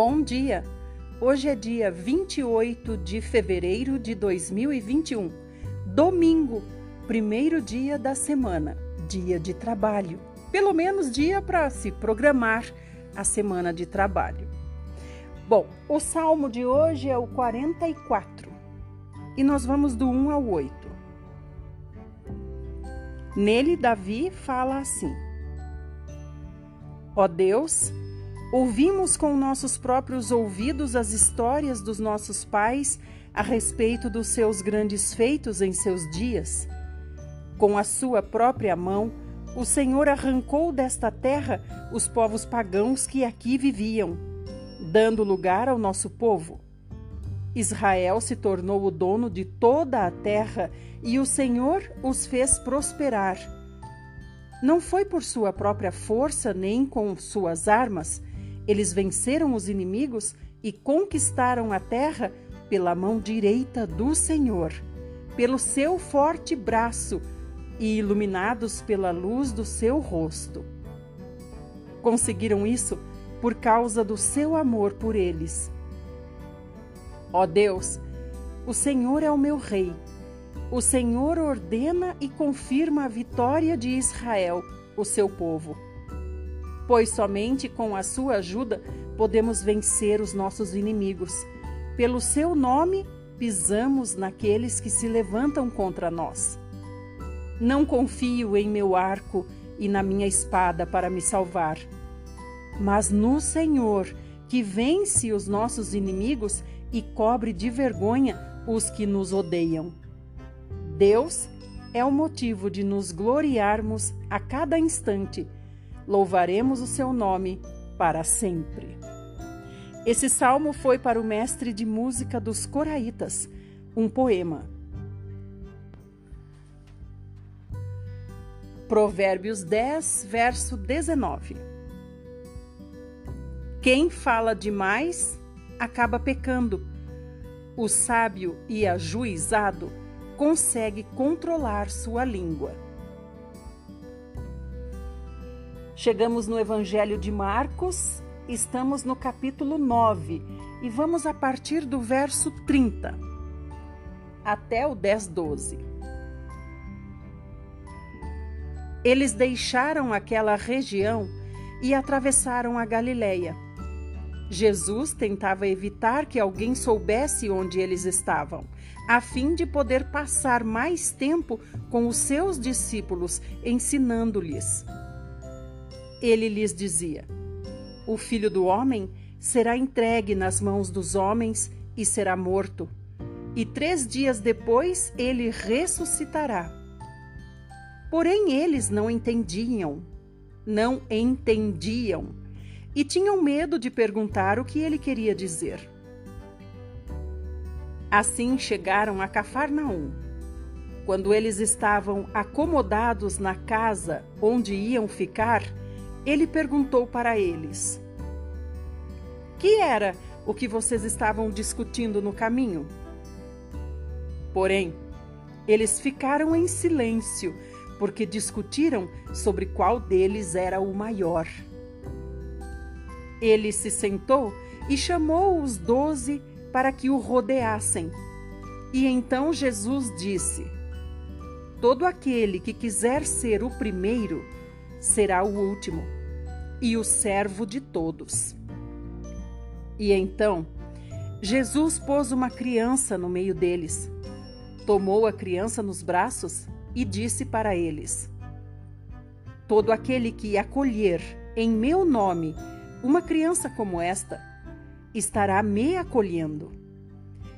Bom 0.00 0.22
dia! 0.22 0.62
Hoje 1.20 1.48
é 1.48 1.56
dia 1.56 1.90
28 1.90 2.96
de 2.98 3.20
fevereiro 3.20 3.98
de 3.98 4.14
2021, 4.14 5.28
domingo, 5.86 6.62
primeiro 7.08 7.60
dia 7.60 7.98
da 7.98 8.14
semana, 8.14 8.78
dia 9.08 9.40
de 9.40 9.52
trabalho. 9.52 10.20
Pelo 10.52 10.72
menos 10.72 11.10
dia 11.10 11.42
para 11.42 11.68
se 11.68 11.90
programar 11.90 12.64
a 13.16 13.24
semana 13.24 13.74
de 13.74 13.86
trabalho. 13.86 14.48
Bom, 15.48 15.66
o 15.88 15.98
salmo 15.98 16.48
de 16.48 16.64
hoje 16.64 17.08
é 17.08 17.18
o 17.18 17.26
44 17.26 18.52
e 19.36 19.42
nós 19.42 19.66
vamos 19.66 19.96
do 19.96 20.08
1 20.08 20.30
ao 20.30 20.46
8. 20.46 20.72
Nele, 23.34 23.76
Davi 23.76 24.30
fala 24.30 24.78
assim: 24.78 25.12
Ó 27.16 27.26
Deus, 27.26 27.92
ouvimos 28.52 29.16
com 29.16 29.36
nossos 29.36 29.76
próprios 29.76 30.30
ouvidos 30.30 30.96
as 30.96 31.12
histórias 31.12 31.82
dos 31.82 31.98
nossos 31.98 32.44
pais 32.44 32.98
a 33.34 33.42
respeito 33.42 34.08
dos 34.08 34.28
seus 34.28 34.62
grandes 34.62 35.12
feitos 35.12 35.60
em 35.60 35.72
seus 35.72 36.08
dias. 36.10 36.66
Com 37.58 37.76
a 37.76 37.84
sua 37.84 38.22
própria 38.22 38.74
mão, 38.74 39.12
o 39.56 39.64
Senhor 39.64 40.08
arrancou 40.08 40.72
desta 40.72 41.10
terra 41.10 41.62
os 41.92 42.06
povos 42.06 42.44
pagãos 42.44 43.06
que 43.06 43.24
aqui 43.24 43.58
viviam, 43.58 44.16
dando 44.92 45.24
lugar 45.24 45.68
ao 45.68 45.78
nosso 45.78 46.08
povo. 46.08 46.60
Israel 47.54 48.20
se 48.20 48.36
tornou 48.36 48.84
o 48.84 48.90
dono 48.90 49.28
de 49.28 49.44
toda 49.44 50.06
a 50.06 50.10
terra 50.10 50.70
e 51.02 51.18
o 51.18 51.26
Senhor 51.26 51.82
os 52.02 52.26
fez 52.26 52.58
prosperar. 52.58 53.36
Não 54.62 54.80
foi 54.80 55.04
por 55.04 55.22
sua 55.22 55.52
própria 55.52 55.92
força 55.92 56.52
nem 56.52 56.84
com 56.84 57.16
suas 57.16 57.68
armas. 57.68 58.22
Eles 58.68 58.92
venceram 58.92 59.54
os 59.54 59.68
inimigos 59.68 60.36
e 60.62 60.70
conquistaram 60.70 61.72
a 61.72 61.80
terra 61.80 62.30
pela 62.68 62.94
mão 62.94 63.18
direita 63.18 63.86
do 63.86 64.14
Senhor, 64.14 64.72
pelo 65.34 65.58
seu 65.58 65.98
forte 65.98 66.54
braço 66.54 67.20
e 67.80 67.96
iluminados 67.98 68.82
pela 68.82 69.10
luz 69.10 69.50
do 69.50 69.64
seu 69.64 69.98
rosto. 69.98 70.64
Conseguiram 72.02 72.66
isso 72.66 72.98
por 73.40 73.54
causa 73.54 74.04
do 74.04 74.16
seu 74.16 74.54
amor 74.54 74.92
por 74.92 75.16
eles. 75.16 75.72
Ó 77.32 77.46
Deus, 77.46 77.98
o 78.66 78.74
Senhor 78.74 79.22
é 79.22 79.30
o 79.30 79.38
meu 79.38 79.56
Rei 79.56 79.92
o 80.70 80.82
Senhor 80.82 81.38
ordena 81.38 82.14
e 82.20 82.28
confirma 82.28 83.04
a 83.04 83.08
vitória 83.08 83.74
de 83.74 83.88
Israel, 83.88 84.62
o 84.94 85.02
seu 85.02 85.26
povo. 85.26 85.74
Pois 86.88 87.10
somente 87.10 87.68
com 87.68 87.94
a 87.94 88.02
sua 88.02 88.36
ajuda 88.36 88.82
podemos 89.16 89.62
vencer 89.62 90.20
os 90.20 90.32
nossos 90.32 90.74
inimigos. 90.74 91.32
Pelo 91.96 92.20
seu 92.20 92.54
nome, 92.54 93.06
pisamos 93.38 94.16
naqueles 94.16 94.80
que 94.80 94.88
se 94.88 95.06
levantam 95.06 95.68
contra 95.68 96.10
nós. 96.10 96.58
Não 97.60 97.84
confio 97.84 98.56
em 98.56 98.68
meu 98.68 98.96
arco 98.96 99.46
e 99.78 99.86
na 99.86 100.02
minha 100.02 100.26
espada 100.26 100.86
para 100.86 101.10
me 101.10 101.20
salvar, 101.20 101.78
mas 102.80 103.10
no 103.10 103.40
Senhor, 103.40 104.06
que 104.48 104.62
vence 104.62 105.32
os 105.32 105.46
nossos 105.46 105.94
inimigos 105.94 106.64
e 106.90 107.02
cobre 107.02 107.52
de 107.52 107.68
vergonha 107.68 108.38
os 108.66 108.88
que 108.88 109.06
nos 109.06 109.32
odeiam. 109.32 109.92
Deus 110.96 111.48
é 111.92 112.04
o 112.04 112.10
motivo 112.10 112.70
de 112.70 112.82
nos 112.82 113.12
gloriarmos 113.12 114.14
a 114.30 114.40
cada 114.40 114.78
instante. 114.78 115.46
Louvaremos 116.08 116.80
o 116.80 116.86
seu 116.86 117.12
nome 117.12 117.60
para 117.98 118.24
sempre. 118.24 118.96
Esse 120.06 120.30
salmo 120.30 120.72
foi 120.72 120.98
para 120.98 121.20
o 121.20 121.24
mestre 121.24 121.70
de 121.70 121.84
música 121.84 122.40
dos 122.40 122.64
Coraitas, 122.64 123.46
um 123.94 124.08
poema. 124.08 124.64
Provérbios 128.88 129.62
10, 129.62 130.28
verso 130.30 130.78
19. 130.78 131.56
Quem 133.82 134.08
fala 134.08 134.54
demais 134.54 135.38
acaba 135.78 136.18
pecando. 136.18 136.86
O 137.76 137.86
sábio 137.86 138.56
e 138.66 138.86
ajuizado 138.86 139.92
consegue 140.38 141.02
controlar 141.14 141.90
sua 141.90 142.24
língua. 142.24 142.87
Chegamos 145.98 146.46
no 146.46 146.60
Evangelho 146.60 147.18
de 147.18 147.32
Marcos, 147.32 148.22
estamos 148.48 149.02
no 149.02 149.16
capítulo 149.16 149.76
9 149.76 150.40
e 150.80 150.88
vamos 150.88 151.26
a 151.26 151.34
partir 151.34 151.84
do 151.84 152.00
verso 152.00 152.52
30 152.66 153.18
até 154.44 154.86
o 154.86 154.94
10, 154.94 155.26
12. 155.26 155.78
Eles 159.02 159.32
deixaram 159.32 160.12
aquela 160.12 160.54
região 160.54 161.28
e 161.82 161.92
atravessaram 161.92 162.78
a 162.78 162.84
Galileia. 162.84 163.56
Jesus 164.48 165.12
tentava 165.12 165.66
evitar 165.66 166.26
que 166.26 166.38
alguém 166.38 166.76
soubesse 166.76 167.50
onde 167.50 167.80
eles 167.80 168.04
estavam, 168.04 168.64
a 169.08 169.20
fim 169.20 169.52
de 169.56 169.66
poder 169.66 170.12
passar 170.12 170.62
mais 170.62 171.10
tempo 171.10 171.58
com 171.90 172.06
os 172.06 172.18
seus 172.18 172.56
discípulos, 172.56 173.42
ensinando-lhes. 173.64 174.86
Ele 176.20 176.48
lhes 176.48 176.74
dizia: 176.74 177.24
O 178.06 178.16
filho 178.16 178.50
do 178.50 178.64
homem 178.64 179.10
será 179.38 179.76
entregue 179.76 180.34
nas 180.34 180.60
mãos 180.60 180.90
dos 180.90 181.14
homens 181.14 181.70
e 181.96 182.04
será 182.04 182.36
morto, 182.36 182.88
e 183.54 183.64
três 183.64 184.06
dias 184.06 184.40
depois 184.40 185.12
ele 185.16 185.50
ressuscitará. 185.50 186.72
Porém, 188.10 188.52
eles 188.52 188.88
não 188.88 189.10
entendiam, 189.10 190.02
não 190.66 191.02
entendiam 191.10 192.34
e 192.94 193.04
tinham 193.04 193.40
medo 193.40 193.78
de 193.78 193.90
perguntar 193.90 194.58
o 194.58 194.64
que 194.64 194.80
ele 194.80 194.98
queria 194.98 195.34
dizer. 195.34 195.88
Assim 198.10 198.58
chegaram 198.58 199.20
a 199.20 199.28
Cafarnaum. 199.28 200.10
Quando 201.04 201.32
eles 201.32 201.58
estavam 201.58 202.28
acomodados 202.34 203.38
na 203.38 203.54
casa 203.54 204.24
onde 204.40 204.74
iam 204.74 205.06
ficar, 205.06 205.62
ele 206.24 206.46
perguntou 206.46 207.06
para 207.06 207.38
eles: 207.38 208.00
Que 209.58 209.80
era 209.80 210.14
o 210.46 210.54
que 210.54 210.66
vocês 210.66 211.04
estavam 211.04 211.50
discutindo 211.50 212.22
no 212.22 212.32
caminho? 212.32 212.86
Porém, 214.52 214.94
eles 215.66 216.00
ficaram 216.00 216.56
em 216.56 216.66
silêncio, 216.66 217.54
porque 217.98 218.24
discutiram 218.24 219.08
sobre 219.34 219.66
qual 219.66 220.00
deles 220.00 220.54
era 220.54 220.80
o 220.80 220.94
maior. 220.94 221.46
Ele 223.40 223.70
se 223.70 223.90
sentou 223.90 224.52
e 224.88 224.96
chamou 224.96 225.62
os 225.62 225.76
doze 225.76 226.42
para 226.72 226.90
que 226.90 227.10
o 227.10 227.18
rodeassem. 227.18 228.10
E 228.92 229.06
então 229.06 229.52
Jesus 229.52 230.14
disse: 230.16 230.66
Todo 231.80 232.06
aquele 232.06 232.58
que 232.58 232.72
quiser 232.72 233.24
ser 233.26 233.62
o 233.62 233.70
primeiro 233.70 234.44
será 235.00 235.44
o 235.44 235.48
último 235.48 236.02
e 236.80 236.96
o 236.96 237.04
servo 237.04 237.66
de 237.66 237.80
todos. 237.80 238.54
E 239.98 240.12
então 240.12 240.66
Jesus 241.42 241.98
pôs 241.98 242.32
uma 242.32 242.50
criança 242.50 243.16
no 243.16 243.28
meio 243.28 243.54
deles, 243.54 244.10
tomou 244.86 245.26
a 245.26 245.32
criança 245.32 245.82
nos 245.82 246.02
braços 246.02 246.66
e 246.94 247.04
disse 247.04 247.44
para 247.44 247.76
eles: 247.76 248.30
Todo 249.66 249.92
aquele 249.92 250.32
que 250.32 250.56
acolher 250.56 251.20
em 251.56 251.70
meu 251.70 252.04
nome 252.04 252.54
uma 253.02 253.22
criança 253.22 253.70
como 253.70 254.00
esta 254.00 254.40
estará 255.14 255.62
me 255.62 255.96
acolhendo. 255.96 256.72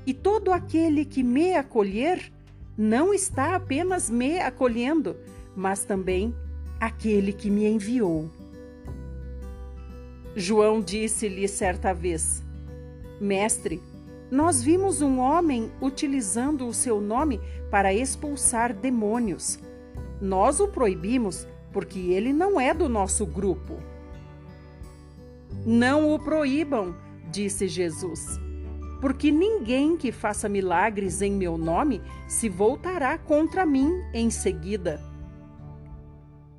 E 0.06 0.14
todo 0.14 0.52
aquele 0.52 1.04
que 1.04 1.22
me 1.22 1.54
acolher 1.54 2.32
não 2.76 3.12
está 3.12 3.54
apenas 3.54 4.08
me 4.08 4.40
acolhendo, 4.40 5.16
mas 5.54 5.84
também 5.84 6.34
aquele 6.80 7.32
que 7.32 7.50
me 7.50 7.66
enviou. 7.66 8.30
João 10.34 10.80
disse-lhe 10.80 11.46
certa 11.46 11.92
vez: 11.92 12.42
Mestre, 13.20 13.82
nós 14.30 14.62
vimos 14.62 15.02
um 15.02 15.18
homem 15.18 15.70
utilizando 15.80 16.66
o 16.66 16.72
seu 16.72 17.00
nome 17.00 17.40
para 17.70 17.92
expulsar 17.92 18.72
demônios. 18.72 19.58
Nós 20.20 20.60
o 20.60 20.68
proibimos 20.68 21.46
porque 21.72 21.98
ele 21.98 22.32
não 22.32 22.60
é 22.60 22.72
do 22.72 22.88
nosso 22.88 23.26
grupo. 23.26 23.78
Não 25.66 26.14
o 26.14 26.18
proíbam, 26.18 26.94
disse 27.30 27.68
Jesus, 27.68 28.38
porque 29.00 29.30
ninguém 29.30 29.96
que 29.96 30.12
faça 30.12 30.48
milagres 30.48 31.20
em 31.22 31.32
meu 31.32 31.58
nome 31.58 32.00
se 32.28 32.48
voltará 32.48 33.18
contra 33.18 33.66
mim 33.66 33.92
em 34.14 34.30
seguida. 34.30 35.09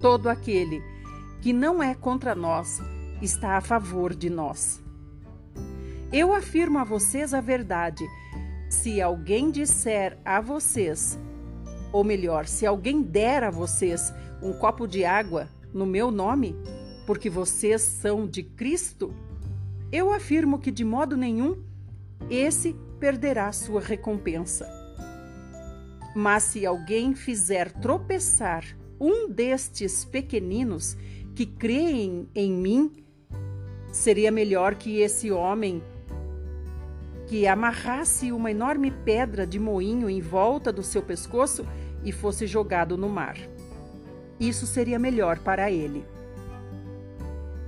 Todo 0.01 0.29
aquele 0.29 0.81
que 1.41 1.53
não 1.53 1.81
é 1.81 1.93
contra 1.93 2.33
nós 2.33 2.81
está 3.21 3.55
a 3.55 3.61
favor 3.61 4.15
de 4.15 4.31
nós. 4.31 4.81
Eu 6.11 6.33
afirmo 6.33 6.79
a 6.79 6.83
vocês 6.83 7.35
a 7.35 7.39
verdade. 7.39 8.03
Se 8.67 8.99
alguém 8.99 9.51
disser 9.51 10.17
a 10.25 10.41
vocês, 10.41 11.19
ou 11.93 12.03
melhor, 12.03 12.47
se 12.47 12.65
alguém 12.65 13.03
der 13.03 13.43
a 13.43 13.51
vocês 13.51 14.11
um 14.41 14.53
copo 14.53 14.87
de 14.87 15.05
água 15.05 15.47
no 15.71 15.85
meu 15.85 16.09
nome, 16.09 16.55
porque 17.05 17.29
vocês 17.29 17.83
são 17.83 18.25
de 18.25 18.41
Cristo, 18.41 19.13
eu 19.91 20.11
afirmo 20.11 20.57
que 20.57 20.71
de 20.71 20.83
modo 20.83 21.15
nenhum 21.15 21.61
esse 22.27 22.75
perderá 22.99 23.51
sua 23.51 23.81
recompensa. 23.81 24.67
Mas 26.15 26.43
se 26.43 26.65
alguém 26.65 27.13
fizer 27.13 27.71
tropeçar 27.71 28.63
um 29.01 29.27
destes 29.27 30.05
pequeninos 30.05 30.95
que 31.33 31.43
creem 31.43 32.29
em 32.35 32.51
mim, 32.51 33.03
seria 33.91 34.29
melhor 34.31 34.75
que 34.75 34.99
esse 35.01 35.31
homem 35.31 35.81
que 37.25 37.47
amarrasse 37.47 38.31
uma 38.31 38.51
enorme 38.51 38.91
pedra 38.91 39.47
de 39.47 39.57
moinho 39.57 40.07
em 40.07 40.21
volta 40.21 40.71
do 40.71 40.83
seu 40.83 41.01
pescoço 41.01 41.65
e 42.03 42.11
fosse 42.11 42.45
jogado 42.45 42.95
no 42.95 43.09
mar. 43.09 43.37
Isso 44.39 44.67
seria 44.67 44.99
melhor 44.99 45.39
para 45.39 45.71
ele. 45.71 46.05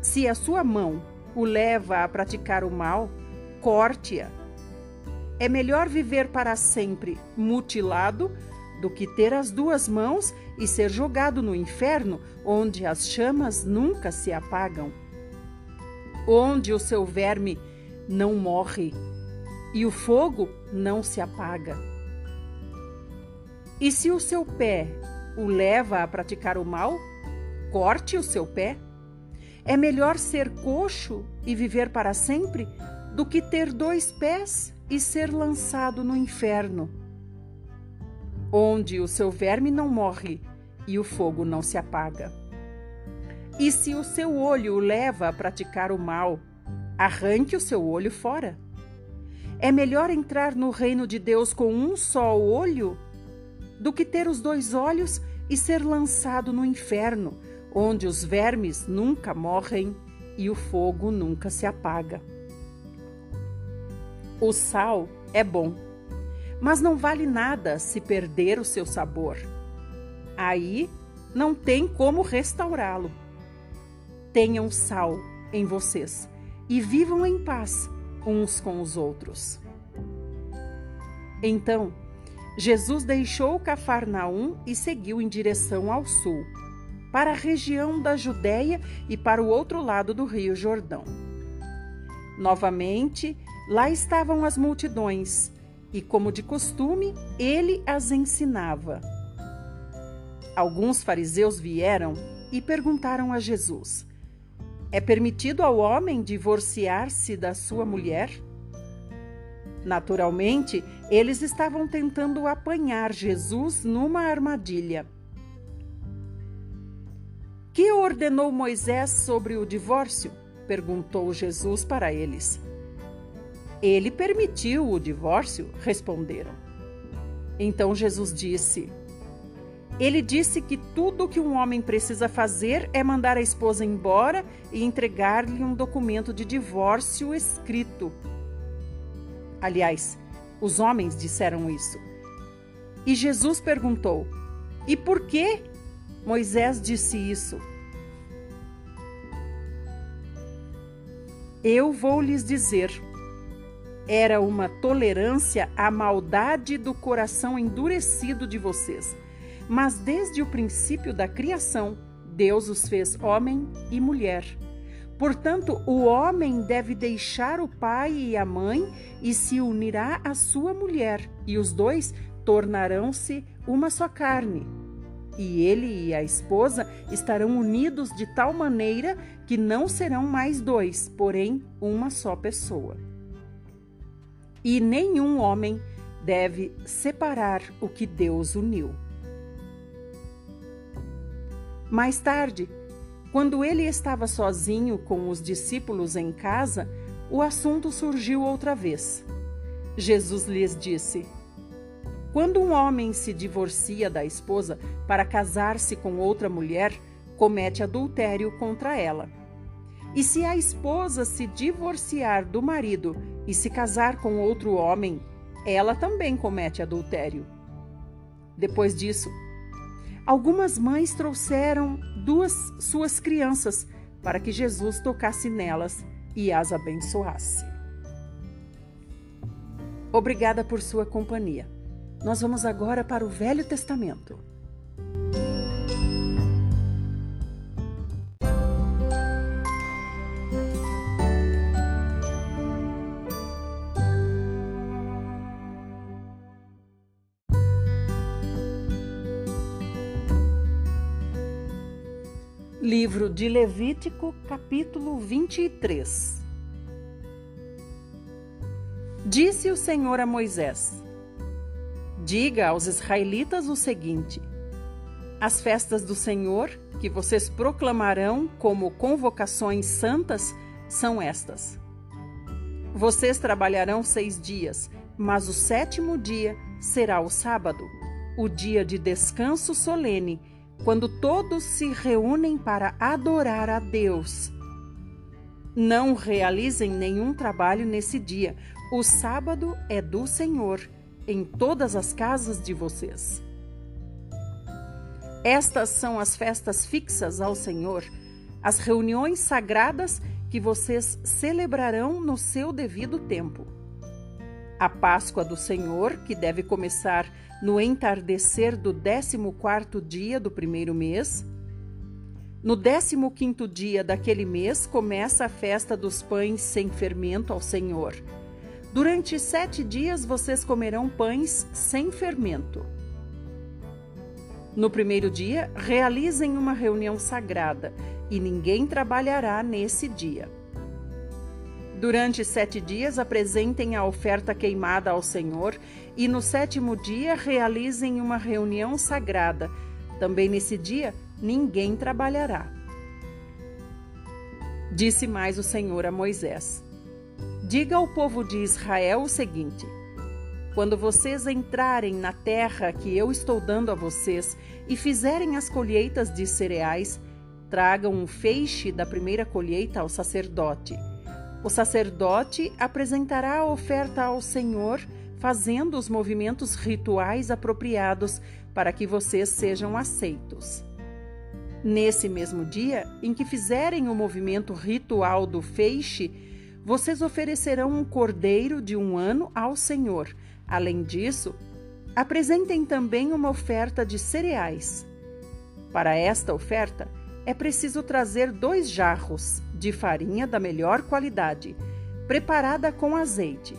Se 0.04 0.28
a 0.28 0.36
sua 0.36 0.64
mão 0.64 1.02
o 1.34 1.46
leva 1.46 2.04
a 2.04 2.08
praticar 2.08 2.64
o 2.64 2.70
mal, 2.70 3.10
corte-a. 3.60 4.30
É 5.40 5.50
melhor 5.50 5.90
viver 5.90 6.28
para 6.28 6.56
sempre 6.56 7.18
mutilado 7.36 8.30
do 8.84 8.90
que 8.90 9.08
ter 9.08 9.34
as 9.34 9.50
duas 9.50 9.88
mãos 9.88 10.36
e 10.60 10.68
ser 10.68 10.92
jogado 10.92 11.42
no 11.42 11.56
inferno, 11.56 12.20
onde 12.44 12.86
as 12.86 13.08
chamas 13.08 13.64
nunca 13.64 14.12
se 14.12 14.34
apagam, 14.34 14.92
onde 16.28 16.74
o 16.74 16.78
seu 16.78 17.06
verme 17.06 17.58
não 18.10 18.36
morre 18.36 18.94
e 19.74 19.86
o 19.86 19.92
fogo 19.92 20.50
não 20.74 21.02
se 21.02 21.22
apaga. 21.22 21.78
E 23.80 23.90
se 23.90 24.12
o 24.12 24.20
seu 24.20 24.46
pé 24.46 24.90
o 25.38 25.46
leva 25.46 26.04
a 26.04 26.08
praticar 26.08 26.58
o 26.58 26.66
mal, 26.66 27.00
corte 27.72 28.18
o 28.18 28.24
seu 28.24 28.46
pé. 28.46 28.76
É 29.64 29.78
melhor 29.78 30.18
ser 30.18 30.50
coxo 30.56 31.24
e 31.46 31.56
viver 31.56 31.90
para 31.90 32.14
sempre 32.14 32.68
do 33.16 33.26
que 33.26 33.42
ter 33.42 33.72
dois 33.72 34.12
pés 34.12 34.74
e 34.90 35.00
ser 35.00 35.34
lançado 35.34 36.04
no 36.04 36.18
inferno, 36.18 37.03
onde 38.56 39.00
o 39.00 39.08
seu 39.08 39.32
verme 39.32 39.72
não 39.72 39.90
morre 39.90 40.40
e 40.88 41.00
o 41.00 41.04
fogo 41.04 41.44
não 41.44 41.64
se 41.64 41.76
apaga. 41.76 42.32
E 43.60 43.72
se 43.72 43.96
o 43.96 44.04
seu 44.04 44.38
olho 44.38 44.76
o 44.76 44.80
leva 44.80 45.28
a 45.28 45.34
praticar 45.34 45.92
o 45.92 45.98
mal, 45.98 46.40
arranque 46.96 47.56
o 47.56 47.60
seu 47.60 47.84
olho 47.84 48.12
fora. 48.12 48.56
É 49.58 49.72
melhor 49.72 50.12
entrar 50.12 50.56
no 50.56 50.70
reino 50.70 51.08
de 51.08 51.18
Deus 51.18 51.52
com 51.52 51.74
um 51.74 51.98
só 51.98 52.40
olho 52.40 52.96
do 53.80 53.92
que 53.92 54.06
ter 54.06 54.28
os 54.28 54.40
dois 54.40 54.76
olhos 54.76 55.20
e 55.50 55.58
ser 55.58 55.84
lançado 55.84 56.54
no 56.54 56.64
inferno, 56.64 57.34
onde 57.74 58.06
os 58.06 58.24
vermes 58.24 58.86
nunca 58.88 59.34
morrem 59.34 59.96
e 60.38 60.48
o 60.48 60.54
fogo 60.54 61.10
nunca 61.10 61.50
se 61.50 61.66
apaga. 61.66 62.22
O 64.40 64.52
sal 64.54 65.10
é 65.34 65.44
bom, 65.44 65.74
mas 66.64 66.80
não 66.80 66.96
vale 66.96 67.26
nada 67.26 67.78
se 67.78 68.00
perder 68.00 68.58
o 68.58 68.64
seu 68.64 68.86
sabor. 68.86 69.36
Aí 70.38 70.90
não 71.36 71.54
tem 71.54 71.90
como 71.90 72.22
restaurá-lo. 72.22 73.12
Tenham 74.32 74.72
sal 74.72 75.20
em 75.52 75.66
vocês 75.66 76.30
e 76.70 76.80
vivam 76.80 77.26
em 77.26 77.44
paz 77.44 77.90
uns 78.26 78.62
com 78.62 78.82
os 78.82 78.96
outros. 78.96 79.60
Então, 81.44 81.94
Jesus 82.58 83.04
deixou 83.04 83.60
Cafarnaum 83.60 84.56
e 84.66 84.74
seguiu 84.74 85.22
em 85.22 85.28
direção 85.28 85.92
ao 85.92 86.06
sul, 86.06 86.46
para 87.12 87.32
a 87.32 87.36
região 87.36 88.02
da 88.02 88.16
Judéia 88.16 88.80
e 89.10 89.18
para 89.18 89.44
o 89.44 89.48
outro 89.48 89.82
lado 89.82 90.14
do 90.14 90.24
Rio 90.24 90.56
Jordão. 90.56 91.04
Novamente, 92.40 93.38
lá 93.68 93.90
estavam 93.90 94.46
as 94.46 94.58
multidões, 94.58 95.52
e 95.94 96.02
como 96.02 96.32
de 96.32 96.42
costume, 96.42 97.14
ele 97.38 97.84
as 97.86 98.12
ensinava. 98.12 99.00
Alguns 100.56 101.04
fariseus 101.04 101.60
vieram 101.60 102.14
e 102.52 102.60
perguntaram 102.60 103.32
a 103.32 103.40
Jesus: 103.40 104.06
é 104.92 105.02
permitido 105.02 105.62
ao 105.64 105.78
homem 105.78 106.22
divorciar-se 106.22 107.36
da 107.36 107.54
sua 107.54 107.86
mulher? 107.86 108.30
Naturalmente, 109.84 110.84
eles 111.10 111.42
estavam 111.42 111.88
tentando 111.88 112.48
apanhar 112.48 113.12
Jesus 113.12 113.84
numa 113.84 114.22
armadilha. 114.22 115.06
Que 117.74 117.92
ordenou 117.92 118.52
Moisés 118.52 119.10
sobre 119.10 119.58
o 119.58 119.66
divórcio? 119.66 120.32
perguntou 120.68 121.34
Jesus 121.34 121.84
para 121.84 122.14
eles. 122.14 122.62
Ele 123.84 124.10
permitiu 124.10 124.90
o 124.90 125.00
divórcio, 125.00 125.70
responderam. 125.84 126.54
Então 127.60 127.94
Jesus 127.94 128.34
disse: 128.34 128.90
ele 130.00 130.22
disse 130.22 130.60
que 130.60 130.76
tudo 130.76 131.26
o 131.26 131.30
que 131.30 131.40
um 131.40 131.56
homem 131.56 131.82
precisa 131.82 132.28
fazer 132.28 132.90
é 132.94 133.04
mandar 133.04 133.38
a 133.38 133.42
esposa 133.42 133.86
embora 133.86 134.44
e 134.72 134.84
entregar-lhe 134.84 135.64
um 135.64 135.76
documento 135.76 136.34
de 136.34 136.44
divórcio 136.44 137.34
escrito. 137.34 138.12
Aliás, 139.62 140.18
os 140.60 140.80
homens 140.80 141.16
disseram 141.16 141.70
isso. 141.70 142.00
E 143.06 143.14
Jesus 143.14 143.60
perguntou: 143.60 144.28
E 144.88 144.98
por 144.98 145.28
que 145.28 145.62
Moisés 146.26 146.82
disse 146.82 147.18
isso? 147.18 147.62
Eu 151.64 151.94
vou 151.94 152.20
lhes 152.20 152.44
dizer. 152.44 152.92
Era 154.08 154.42
uma 154.42 154.68
tolerância 154.68 155.70
à 155.78 155.90
maldade 155.90 156.78
do 156.78 156.94
coração 156.94 157.58
endurecido 157.58 158.46
de 158.46 158.58
vocês 158.58 159.16
mas 159.68 159.96
desde 159.96 160.42
o 160.42 160.46
princípio 160.46 161.14
da 161.14 161.28
criação, 161.28 161.98
Deus 162.36 162.70
os 162.70 162.88
fez 162.88 163.18
homem 163.22 163.68
e 163.92 164.00
mulher. 164.02 164.46
Portanto, 165.18 165.82
o 165.86 166.04
homem 166.04 166.62
deve 166.62 166.96
deixar 166.96 167.60
o 167.60 167.68
pai 167.68 168.12
e 168.12 168.38
a 168.38 168.44
mãe 168.44 168.92
e 169.22 169.34
se 169.34 169.62
unirá 169.62 170.20
à 170.24 170.34
sua 170.34 170.74
mulher, 170.74 171.30
e 171.46 171.58
os 171.58 171.72
dois 171.72 172.14
tornarão-se 172.44 173.46
uma 173.68 173.90
só 173.90 174.10
carne. 174.10 174.68
E 175.38 175.66
ele 175.66 176.08
e 176.08 176.14
a 176.14 176.22
esposa 176.22 176.88
estarão 177.12 177.58
unidos 177.58 178.10
de 178.16 178.26
tal 178.36 178.54
maneira 178.54 179.18
que 179.48 179.58
não 179.58 179.88
serão 179.88 180.24
mais 180.24 180.60
dois, 180.60 181.10
porém 181.10 181.64
uma 181.80 182.10
só 182.10 182.36
pessoa. 182.36 183.13
E 184.64 184.80
nenhum 184.80 185.40
homem 185.40 185.82
deve 186.24 186.74
separar 186.86 187.62
o 187.82 187.90
que 187.90 188.06
Deus 188.06 188.56
uniu. 188.56 188.96
Mais 191.92 192.20
tarde, 192.20 192.70
quando 193.32 193.64
ele 193.64 193.84
estava 193.84 194.26
sozinho 194.26 194.98
com 194.98 195.30
os 195.30 195.42
discípulos 195.42 196.16
em 196.16 196.32
casa, 196.32 196.88
o 197.30 197.42
assunto 197.42 197.92
surgiu 197.92 198.42
outra 198.42 198.74
vez. 198.74 199.24
Jesus 199.98 200.46
lhes 200.46 200.78
disse: 200.78 201.26
Quando 202.32 202.62
um 202.62 202.72
homem 202.72 203.12
se 203.12 203.34
divorcia 203.34 204.10
da 204.10 204.24
esposa 204.24 204.80
para 205.08 205.26
casar-se 205.26 205.96
com 205.96 206.18
outra 206.18 206.48
mulher, 206.48 206.94
comete 207.38 207.84
adultério 207.84 208.58
contra 208.58 208.98
ela. 208.98 209.30
E 210.16 210.24
se 210.24 210.46
a 210.46 210.56
esposa 210.56 211.26
se 211.26 211.48
divorciar 211.48 212.46
do 212.46 212.62
marido 212.62 213.16
e 213.48 213.54
se 213.54 213.70
casar 213.70 214.18
com 214.18 214.40
outro 214.40 214.74
homem, 214.74 215.22
ela 215.66 215.96
também 215.96 216.36
comete 216.36 216.82
adultério. 216.82 217.46
Depois 218.58 218.96
disso, 218.96 219.30
Algumas 220.26 220.80
mães 220.80 221.14
trouxeram 221.14 222.00
duas 222.24 222.54
suas 222.80 223.20
crianças 223.20 223.86
para 224.22 224.40
que 224.40 224.54
Jesus 224.54 225.02
tocasse 225.02 225.50
nelas 225.50 226.04
e 226.34 226.50
as 226.50 226.72
abençoasse. 226.72 227.66
Obrigada 230.14 230.64
por 230.64 230.82
sua 230.82 231.06
companhia. 231.06 231.70
Nós 232.24 232.40
vamos 232.40 232.66
agora 232.66 233.04
para 233.04 233.26
o 233.26 233.30
Velho 233.30 233.66
Testamento. 233.66 234.40
Livro 252.86 253.30
de 253.30 253.48
Levítico, 253.48 254.36
capítulo 254.46 255.18
23 255.18 256.44
Disse 259.26 259.72
o 259.72 259.78
Senhor 259.78 260.20
a 260.20 260.26
Moisés: 260.26 261.02
Diga 262.26 262.68
aos 262.68 262.86
israelitas 262.86 263.70
o 263.70 263.76
seguinte: 263.78 264.42
As 265.40 265.62
festas 265.62 266.04
do 266.04 266.14
Senhor, 266.14 266.72
que 267.00 267.08
vocês 267.08 267.48
proclamarão 267.48 268.50
como 268.60 268.92
convocações 268.92 269.86
santas, 269.86 270.54
são 270.90 271.22
estas. 271.22 271.80
Vocês 272.94 273.38
trabalharão 273.38 274.04
seis 274.04 274.38
dias, 274.38 274.92
mas 275.18 275.48
o 275.48 275.54
sétimo 275.54 276.18
dia 276.18 276.58
será 276.82 277.22
o 277.22 277.30
sábado, 277.30 277.86
o 278.38 278.50
dia 278.50 278.84
de 278.84 278.98
descanso 278.98 279.74
solene, 279.74 280.53
quando 280.84 281.08
todos 281.08 281.64
se 281.64 281.94
reúnem 281.94 282.58
para 282.58 282.96
adorar 283.00 283.70
a 283.70 283.80
Deus. 283.80 284.52
Não 285.76 286.14
realizem 286.14 286.92
nenhum 286.92 287.34
trabalho 287.34 287.86
nesse 287.86 288.20
dia. 288.20 288.56
O 288.92 289.02
sábado 289.02 289.76
é 289.90 290.02
do 290.02 290.28
Senhor 290.28 290.82
em 291.28 291.44
todas 291.44 291.96
as 291.96 292.14
casas 292.14 292.62
de 292.62 292.74
vocês. 292.74 293.42
Estas 295.44 295.90
são 295.90 296.20
as 296.20 296.36
festas 296.36 296.86
fixas 296.86 297.42
ao 297.42 297.56
Senhor, 297.56 298.04
as 298.62 298.78
reuniões 298.78 299.40
sagradas 299.40 300.22
que 300.50 300.60
vocês 300.60 301.20
celebrarão 301.24 302.22
no 302.22 302.38
seu 302.38 302.72
devido 302.72 303.20
tempo. 303.20 303.66
A 304.84 304.90
Páscoa 304.90 305.46
do 305.46 305.56
Senhor, 305.56 306.18
que 306.26 306.36
deve 306.36 306.62
começar 306.62 307.26
no 307.62 307.80
entardecer 307.80 308.76
do 308.76 308.92
décimo 308.92 309.54
quarto 309.54 310.02
dia 310.02 310.42
do 310.42 310.52
primeiro 310.52 310.94
mês. 310.94 311.46
No 312.62 312.76
décimo 312.76 313.32
quinto 313.32 313.66
dia 313.66 314.04
daquele 314.04 314.44
mês 314.44 314.86
começa 314.86 315.46
a 315.46 315.48
festa 315.48 315.96
dos 315.96 316.22
pães 316.22 316.60
sem 316.60 316.90
fermento 316.90 317.54
ao 317.54 317.62
Senhor. 317.62 318.14
Durante 318.92 319.40
sete 319.40 319.86
dias 319.86 320.26
vocês 320.26 320.66
comerão 320.66 321.08
pães 321.08 321.66
sem 321.72 322.12
fermento. 322.12 322.86
No 324.76 324.90
primeiro 324.90 325.32
dia, 325.32 325.72
realizem 325.78 326.58
uma 326.58 326.74
reunião 326.74 327.18
sagrada 327.18 327.94
e 328.30 328.38
ninguém 328.38 328.86
trabalhará 328.86 329.64
nesse 329.64 330.10
dia. 330.10 330.50
Durante 332.04 332.44
sete 332.44 332.82
dias, 332.82 333.18
apresentem 333.18 333.96
a 333.96 334.04
oferta 334.04 334.54
queimada 334.54 335.12
ao 335.12 335.22
Senhor 335.22 335.80
e 336.18 336.28
no 336.28 336.42
sétimo 336.42 336.98
dia, 336.98 337.34
realizem 337.34 338.20
uma 338.20 338.36
reunião 338.36 338.98
sagrada. 338.98 339.72
Também 340.20 340.50
nesse 340.50 340.78
dia, 340.78 341.16
ninguém 341.42 341.96
trabalhará. 341.96 342.70
Disse 344.92 345.26
mais 345.26 345.58
o 345.58 345.64
Senhor 345.64 346.06
a 346.06 346.12
Moisés: 346.12 346.84
Diga 347.70 347.96
ao 347.96 348.06
povo 348.06 348.44
de 348.44 348.58
Israel 348.58 349.22
o 349.22 349.30
seguinte: 349.30 349.86
quando 350.76 350.98
vocês 350.98 351.48
entrarem 351.48 352.16
na 352.16 352.34
terra 352.34 352.92
que 352.92 353.18
eu 353.18 353.32
estou 353.32 353.62
dando 353.62 353.90
a 353.92 353.96
vocês 353.96 354.58
e 354.90 354.98
fizerem 354.98 355.56
as 355.56 355.70
colheitas 355.70 356.34
de 356.34 356.46
cereais, 356.46 357.18
tragam 357.70 358.12
um 358.12 358.28
feixe 358.28 358.92
da 358.92 359.06
primeira 359.06 359.46
colheita 359.46 360.02
ao 360.02 360.10
sacerdote. 360.10 360.98
O 361.64 361.70
sacerdote 361.70 362.74
apresentará 362.78 363.60
a 363.60 363.66
oferta 363.66 364.24
ao 364.24 364.42
Senhor, 364.42 365.00
fazendo 365.40 365.98
os 365.98 366.10
movimentos 366.10 366.76
rituais 366.76 367.50
apropriados 367.50 368.42
para 368.74 368.92
que 368.92 369.08
vocês 369.08 369.48
sejam 369.48 369.96
aceitos. 369.96 370.84
Nesse 371.82 372.28
mesmo 372.28 372.66
dia 372.66 373.08
em 373.22 373.34
que 373.34 373.46
fizerem 373.46 374.10
o 374.10 374.16
movimento 374.16 374.74
ritual 374.74 375.46
do 375.46 375.62
feixe, 375.62 376.32
vocês 376.84 377.22
oferecerão 377.22 377.92
um 377.92 378.04
cordeiro 378.04 378.82
de 378.82 378.98
um 378.98 379.18
ano 379.18 379.50
ao 379.56 379.76
Senhor. 379.76 380.36
Além 380.68 381.02
disso, 381.02 381.56
apresentem 382.14 382.86
também 382.86 383.32
uma 383.32 383.50
oferta 383.50 384.06
de 384.06 384.20
cereais. 384.20 385.06
Para 385.94 386.14
esta 386.14 386.54
oferta, 386.54 387.08
é 387.46 387.54
preciso 387.54 388.04
trazer 388.04 388.52
dois 388.52 388.90
jarros 388.90 389.62
de 389.84 389.92
farinha 389.92 390.48
da 390.48 390.62
melhor 390.62 391.02
qualidade, 391.02 391.76
preparada 392.26 392.90
com 392.90 393.18
azeite. 393.18 393.76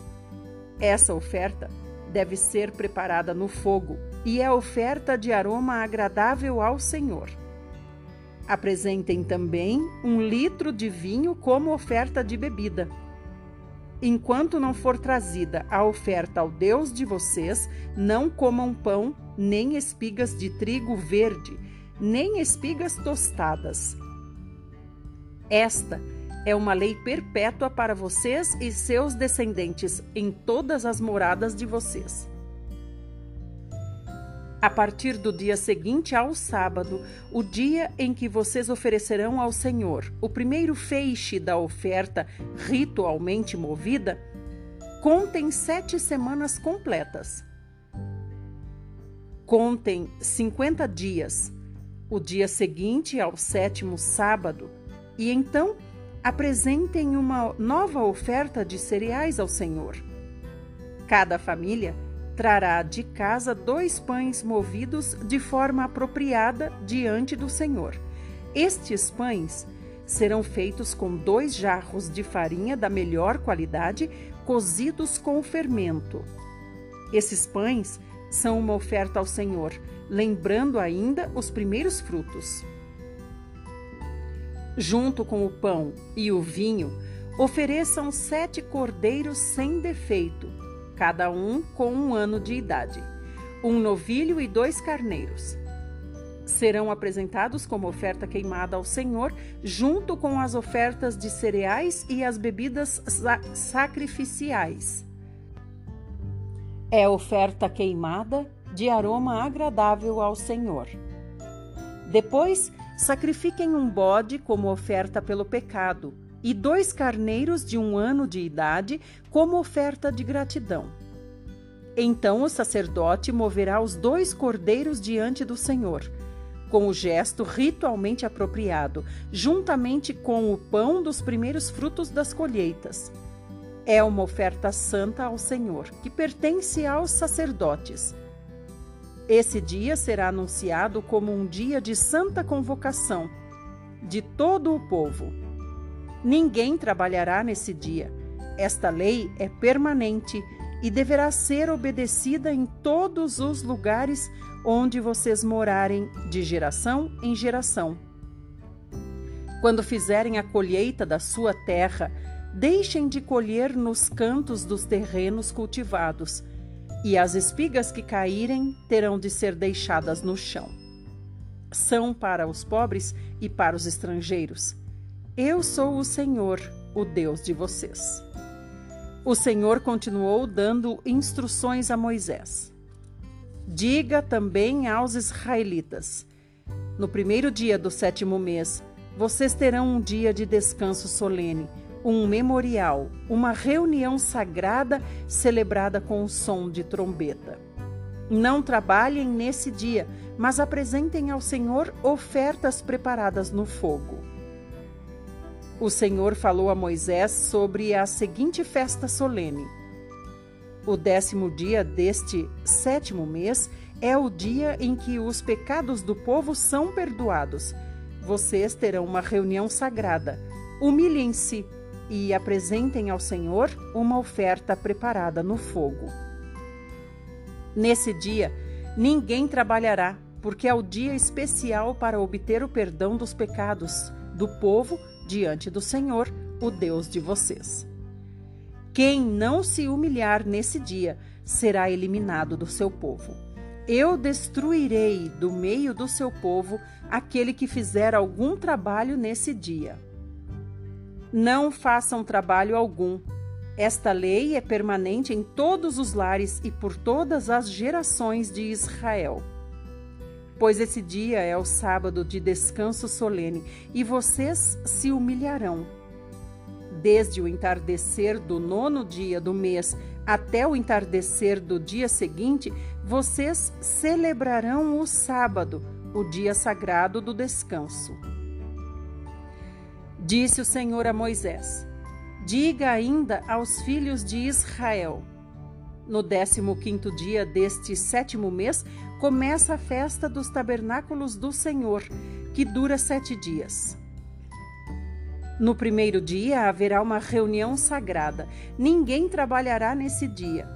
Essa 0.79 1.15
oferta 1.15 1.67
deve 2.13 2.35
ser 2.35 2.69
preparada 2.69 3.33
no 3.33 3.47
fogo 3.47 3.97
e 4.23 4.39
é 4.39 4.51
oferta 4.51 5.17
de 5.17 5.33
aroma 5.33 5.83
agradável 5.83 6.61
ao 6.61 6.77
Senhor. 6.77 7.27
Apresentem 8.47 9.23
também 9.23 9.81
um 10.03 10.21
litro 10.21 10.71
de 10.71 10.89
vinho 10.89 11.33
como 11.33 11.73
oferta 11.73 12.23
de 12.23 12.37
bebida. 12.37 12.87
Enquanto 13.99 14.59
não 14.59 14.75
for 14.75 14.99
trazida 14.99 15.65
a 15.71 15.83
oferta 15.83 16.39
ao 16.39 16.51
Deus 16.51 16.93
de 16.93 17.03
vocês, 17.03 17.67
não 17.97 18.29
comam 18.29 18.75
pão 18.75 19.15
nem 19.35 19.75
espigas 19.75 20.37
de 20.37 20.51
trigo 20.51 20.95
verde 20.95 21.57
nem 21.99 22.41
espigas 22.41 22.95
tostadas. 22.95 23.95
Esta 25.49 26.01
é 26.45 26.55
uma 26.55 26.73
lei 26.73 26.95
perpétua 26.95 27.69
para 27.69 27.95
vocês 27.95 28.55
e 28.61 28.71
seus 28.71 29.13
descendentes 29.13 30.03
em 30.15 30.31
todas 30.31 30.85
as 30.85 31.01
moradas 31.01 31.55
de 31.55 31.65
vocês. 31.65 32.29
A 34.61 34.69
partir 34.69 35.17
do 35.17 35.31
dia 35.31 35.55
seguinte 35.55 36.15
ao 36.15 36.33
sábado, 36.33 36.99
o 37.31 37.43
dia 37.43 37.91
em 37.99 38.13
que 38.13 38.27
vocês 38.27 38.69
oferecerão 38.69 39.39
ao 39.39 39.51
Senhor 39.51 40.11
o 40.19 40.27
primeiro 40.27 40.73
feixe 40.73 41.39
da 41.39 41.55
oferta 41.55 42.25
ritualmente 42.67 43.55
movida, 43.55 44.19
contem 45.03 45.51
sete 45.51 45.99
semanas 45.99 46.57
completas. 46.57 47.43
Contem 49.45 50.09
50 50.19 50.87
dias 50.87 51.53
o 52.09 52.19
dia 52.19 52.47
seguinte 52.47 53.19
ao 53.19 53.37
sétimo 53.37 53.99
sábado, 53.99 54.69
e 55.17 55.31
então 55.31 55.75
apresentem 56.23 57.15
uma 57.15 57.53
nova 57.57 58.03
oferta 58.03 58.65
de 58.65 58.79
cereais 58.79 59.39
ao 59.39 59.47
Senhor. 59.47 59.95
Cada 61.07 61.37
família 61.37 61.95
trará 62.35 62.81
de 62.81 63.03
casa 63.03 63.53
dois 63.55 63.99
pães 63.99 64.43
movidos 64.43 65.15
de 65.25 65.39
forma 65.39 65.83
apropriada 65.83 66.71
diante 66.85 67.35
do 67.35 67.47
Senhor. 67.47 67.95
Estes 68.53 69.09
pães 69.09 69.67
serão 70.05 70.43
feitos 70.43 70.93
com 70.93 71.15
dois 71.15 71.55
jarros 71.55 72.09
de 72.09 72.23
farinha 72.23 72.75
da 72.75 72.89
melhor 72.89 73.37
qualidade, 73.37 74.09
cozidos 74.45 75.17
com 75.17 75.41
fermento. 75.41 76.23
Esses 77.13 77.45
pães 77.45 77.99
são 78.29 78.59
uma 78.59 78.73
oferta 78.73 79.19
ao 79.19 79.25
Senhor 79.25 79.71
lembrando 80.09 80.79
ainda 80.79 81.31
os 81.33 81.49
primeiros 81.49 81.99
frutos. 81.99 82.63
Junto 84.77 85.23
com 85.23 85.45
o 85.45 85.49
pão 85.49 85.93
e 86.15 86.31
o 86.31 86.41
vinho, 86.41 86.91
ofereçam 87.39 88.11
sete 88.11 88.61
cordeiros 88.61 89.37
sem 89.37 89.79
defeito, 89.79 90.49
cada 90.95 91.29
um 91.29 91.61
com 91.61 91.93
um 91.93 92.13
ano 92.13 92.39
de 92.39 92.53
idade, 92.53 93.01
um 93.63 93.79
novilho 93.79 94.39
e 94.39 94.47
dois 94.47 94.81
carneiros. 94.81 95.57
Serão 96.45 96.91
apresentados 96.91 97.65
como 97.65 97.87
oferta 97.87 98.27
queimada 98.27 98.75
ao 98.75 98.83
Senhor, 98.83 99.33
junto 99.63 100.15
com 100.15 100.39
as 100.39 100.55
ofertas 100.55 101.17
de 101.17 101.29
cereais 101.29 102.05
e 102.07 102.23
as 102.23 102.37
bebidas 102.37 103.01
sacrificiais. 103.53 105.05
É 106.91 107.09
oferta 107.09 107.67
queimada 107.67 108.49
de 108.73 108.89
aroma 108.89 109.43
agradável 109.43 110.21
ao 110.21 110.35
Senhor. 110.35 110.87
Depois, 112.11 112.71
sacrifiquem 112.97 113.75
um 113.75 113.89
bode 113.89 114.39
como 114.39 114.71
oferta 114.71 115.21
pelo 115.21 115.43
pecado 115.43 116.13
e 116.43 116.53
dois 116.53 116.93
carneiros 116.93 117.65
de 117.65 117.77
um 117.77 117.97
ano 117.97 118.27
de 118.27 118.39
idade 118.39 119.01
como 119.29 119.57
oferta 119.57 120.11
de 120.11 120.23
gratidão. 120.23 120.85
Então 121.97 122.43
o 122.43 122.49
sacerdote 122.49 123.31
moverá 123.31 123.81
os 123.81 123.95
dois 123.95 124.33
cordeiros 124.33 124.99
diante 125.01 125.43
do 125.43 125.57
Senhor, 125.57 126.03
com 126.69 126.87
o 126.87 126.93
gesto 126.93 127.43
ritualmente 127.43 128.25
apropriado, 128.25 129.05
juntamente 129.31 130.13
com 130.13 130.53
o 130.53 130.57
pão 130.57 131.01
dos 131.01 131.21
primeiros 131.21 131.69
frutos 131.69 132.09
das 132.09 132.33
colheitas. 132.33 133.11
É 133.85 134.03
uma 134.03 134.23
oferta 134.23 134.71
santa 134.71 135.23
ao 135.23 135.37
Senhor, 135.37 135.89
que 136.01 136.09
pertence 136.09 136.85
aos 136.85 137.11
sacerdotes 137.11 138.13
esse 139.27 139.59
dia 139.59 139.95
será 139.95 140.27
anunciado 140.27 141.01
como 141.01 141.31
um 141.31 141.45
dia 141.45 141.81
de 141.81 141.95
santa 141.95 142.43
convocação 142.43 143.29
de 144.03 144.21
todo 144.21 144.73
o 144.73 144.79
povo. 144.87 145.33
Ninguém 146.23 146.77
trabalhará 146.77 147.43
nesse 147.43 147.73
dia. 147.73 148.11
Esta 148.57 148.89
lei 148.89 149.31
é 149.37 149.49
permanente 149.49 150.43
e 150.81 150.89
deverá 150.89 151.31
ser 151.31 151.69
obedecida 151.69 152.53
em 152.53 152.65
todos 152.65 153.39
os 153.39 153.63
lugares 153.63 154.29
onde 154.63 154.99
vocês 154.99 155.43
morarem, 155.43 156.09
de 156.29 156.43
geração 156.43 157.11
em 157.21 157.35
geração. 157.35 157.97
Quando 159.61 159.83
fizerem 159.83 160.37
a 160.37 160.43
colheita 160.43 161.05
da 161.05 161.19
sua 161.19 161.53
terra, 161.53 162.11
deixem 162.53 163.07
de 163.07 163.21
colher 163.21 163.75
nos 163.75 164.09
cantos 164.09 164.65
dos 164.65 164.85
terrenos 164.85 165.51
cultivados, 165.51 166.43
e 167.05 167.19
as 167.19 167.35
espigas 167.35 167.91
que 167.91 168.01
caírem 168.01 168.75
terão 168.89 169.19
de 169.19 169.29
ser 169.29 169.53
deixadas 169.53 170.23
no 170.23 170.35
chão. 170.35 170.67
São 171.71 172.11
para 172.11 172.47
os 172.47 172.63
pobres 172.63 173.13
e 173.39 173.47
para 173.47 173.75
os 173.75 173.85
estrangeiros. 173.85 174.75
Eu 175.37 175.61
sou 175.61 175.99
o 175.99 176.03
Senhor, 176.03 176.59
o 176.95 177.05
Deus 177.05 177.43
de 177.43 177.53
vocês. 177.53 178.23
O 179.23 179.35
Senhor 179.35 179.81
continuou 179.81 180.47
dando 180.47 180.99
instruções 181.05 181.91
a 181.91 181.97
Moisés. 181.97 182.73
Diga 183.67 184.23
também 184.23 184.87
aos 184.87 185.13
israelitas: 185.13 186.25
No 186.97 187.07
primeiro 187.07 187.51
dia 187.51 187.77
do 187.77 187.91
sétimo 187.91 188.39
mês, 188.39 188.81
vocês 189.15 189.53
terão 189.53 189.97
um 189.97 190.01
dia 190.01 190.33
de 190.33 190.43
descanso 190.43 191.07
solene 191.07 191.69
um 192.05 192.27
memorial, 192.27 193.09
uma 193.27 193.51
reunião 193.51 194.19
sagrada 194.19 195.01
celebrada 195.27 195.99
com 195.99 196.23
o 196.23 196.29
som 196.29 196.69
de 196.69 196.83
trombeta. 196.83 197.59
Não 198.29 198.61
trabalhem 198.61 199.27
nesse 199.27 199.71
dia, 199.71 200.07
mas 200.37 200.59
apresentem 200.59 201.31
ao 201.31 201.41
Senhor 201.41 201.91
ofertas 202.03 202.79
preparadas 202.79 203.51
no 203.51 203.65
fogo. 203.65 204.19
O 205.79 205.89
Senhor 205.89 206.35
falou 206.35 206.69
a 206.69 206.75
Moisés 206.75 207.31
sobre 207.31 207.95
a 207.95 208.05
seguinte 208.05 208.63
festa 208.63 209.07
solene. 209.07 209.65
O 210.85 210.95
décimo 210.95 211.49
dia 211.49 211.83
deste 211.83 212.47
sétimo 212.63 213.25
mês 213.25 213.67
é 213.99 214.15
o 214.15 214.29
dia 214.29 214.77
em 214.79 214.95
que 214.95 215.17
os 215.17 215.41
pecados 215.41 216.03
do 216.03 216.15
povo 216.15 216.53
são 216.53 216.91
perdoados. 216.91 217.73
Vocês 218.21 218.75
terão 218.75 219.05
uma 219.05 219.21
reunião 219.21 219.67
sagrada. 219.67 220.39
Humilhem-se 220.79 221.65
e 222.09 222.33
apresentem 222.33 223.09
ao 223.09 223.19
Senhor 223.19 223.69
uma 223.93 224.17
oferta 224.17 224.75
preparada 224.75 225.41
no 225.41 225.57
fogo. 225.57 226.11
Nesse 227.75 228.13
dia, 228.13 228.51
ninguém 228.95 229.47
trabalhará, 229.47 230.17
porque 230.41 230.67
é 230.67 230.73
o 230.73 230.83
dia 230.83 231.15
especial 231.15 231.95
para 231.95 232.19
obter 232.19 232.63
o 232.63 232.69
perdão 232.69 233.17
dos 233.17 233.33
pecados 233.33 234.11
do 234.35 234.47
povo 234.47 234.99
diante 235.27 235.69
do 235.69 235.81
Senhor, 235.81 236.31
o 236.61 236.69
Deus 236.69 237.09
de 237.09 237.19
vocês. 237.19 237.87
Quem 238.93 239.21
não 239.21 239.63
se 239.63 239.87
humilhar 239.87 240.47
nesse 240.47 240.79
dia 240.79 241.17
será 241.43 241.89
eliminado 241.89 242.55
do 242.55 242.65
seu 242.65 242.89
povo. 242.89 243.35
Eu 243.87 244.17
destruirei 244.17 245.29
do 245.29 245.51
meio 245.51 245.93
do 245.93 246.07
seu 246.07 246.31
povo 246.31 246.79
aquele 247.09 247.53
que 247.53 247.67
fizer 247.67 248.15
algum 248.15 248.55
trabalho 248.55 249.17
nesse 249.17 249.53
dia 249.53 249.99
não 251.35 251.69
façam 251.69 252.23
trabalho 252.23 252.77
algum. 252.77 253.19
Esta 253.77 254.13
lei 254.13 254.55
é 254.55 254.61
permanente 254.61 255.33
em 255.33 255.43
todos 255.43 255.99
os 255.99 256.13
lares 256.13 256.61
e 256.63 256.71
por 256.71 256.95
todas 256.95 257.49
as 257.49 257.69
gerações 257.69 258.49
de 258.49 258.61
Israel. 258.61 259.43
Pois 260.57 260.79
esse 260.79 261.01
dia 261.01 261.41
é 261.41 261.57
o 261.57 261.65
sábado 261.65 262.23
de 262.23 262.39
descanso 262.39 263.09
solene 263.09 263.61
e 263.93 264.01
vocês 264.01 264.79
se 264.85 265.11
humilharão. 265.11 265.85
Desde 267.01 267.41
o 267.41 267.49
entardecer 267.49 268.39
do 268.39 268.57
nono 268.57 269.03
dia 269.03 269.41
do 269.41 269.53
mês 269.53 269.97
até 270.25 270.65
o 270.65 270.73
entardecer 270.73 271.59
do 271.59 271.77
dia 271.77 272.07
seguinte, 272.07 272.71
vocês 273.03 273.73
celebrarão 273.81 275.01
o 275.01 275.05
sábado, 275.05 275.83
o 276.13 276.23
dia 276.23 276.53
sagrado 276.53 277.19
do 277.19 277.33
descanso. 277.33 278.13
Disse 280.25 280.59
o 280.59 280.65
Senhor 280.65 281.05
a 281.05 281.13
Moisés: 281.13 281.85
Diga 282.47 282.89
ainda 282.89 283.43
aos 283.47 283.81
filhos 283.81 284.25
de 284.25 284.37
Israel: 284.37 285.21
No 286.07 286.23
décimo 286.23 286.75
quinto 286.75 287.15
dia 287.15 287.45
deste 287.45 287.95
sétimo 287.95 288.49
mês 288.49 288.83
começa 289.19 289.75
a 289.75 289.77
festa 289.77 290.27
dos 290.27 290.49
tabernáculos 290.49 291.35
do 291.35 291.51
Senhor, 291.51 292.01
que 292.55 292.65
dura 292.65 292.97
sete 292.97 293.35
dias. 293.35 293.95
No 295.59 295.75
primeiro 295.75 296.19
dia 296.19 296.67
haverá 296.67 297.03
uma 297.03 297.19
reunião 297.19 297.77
sagrada. 297.77 298.47
Ninguém 298.79 299.29
trabalhará 299.29 299.93
nesse 299.93 300.27
dia. 300.27 300.67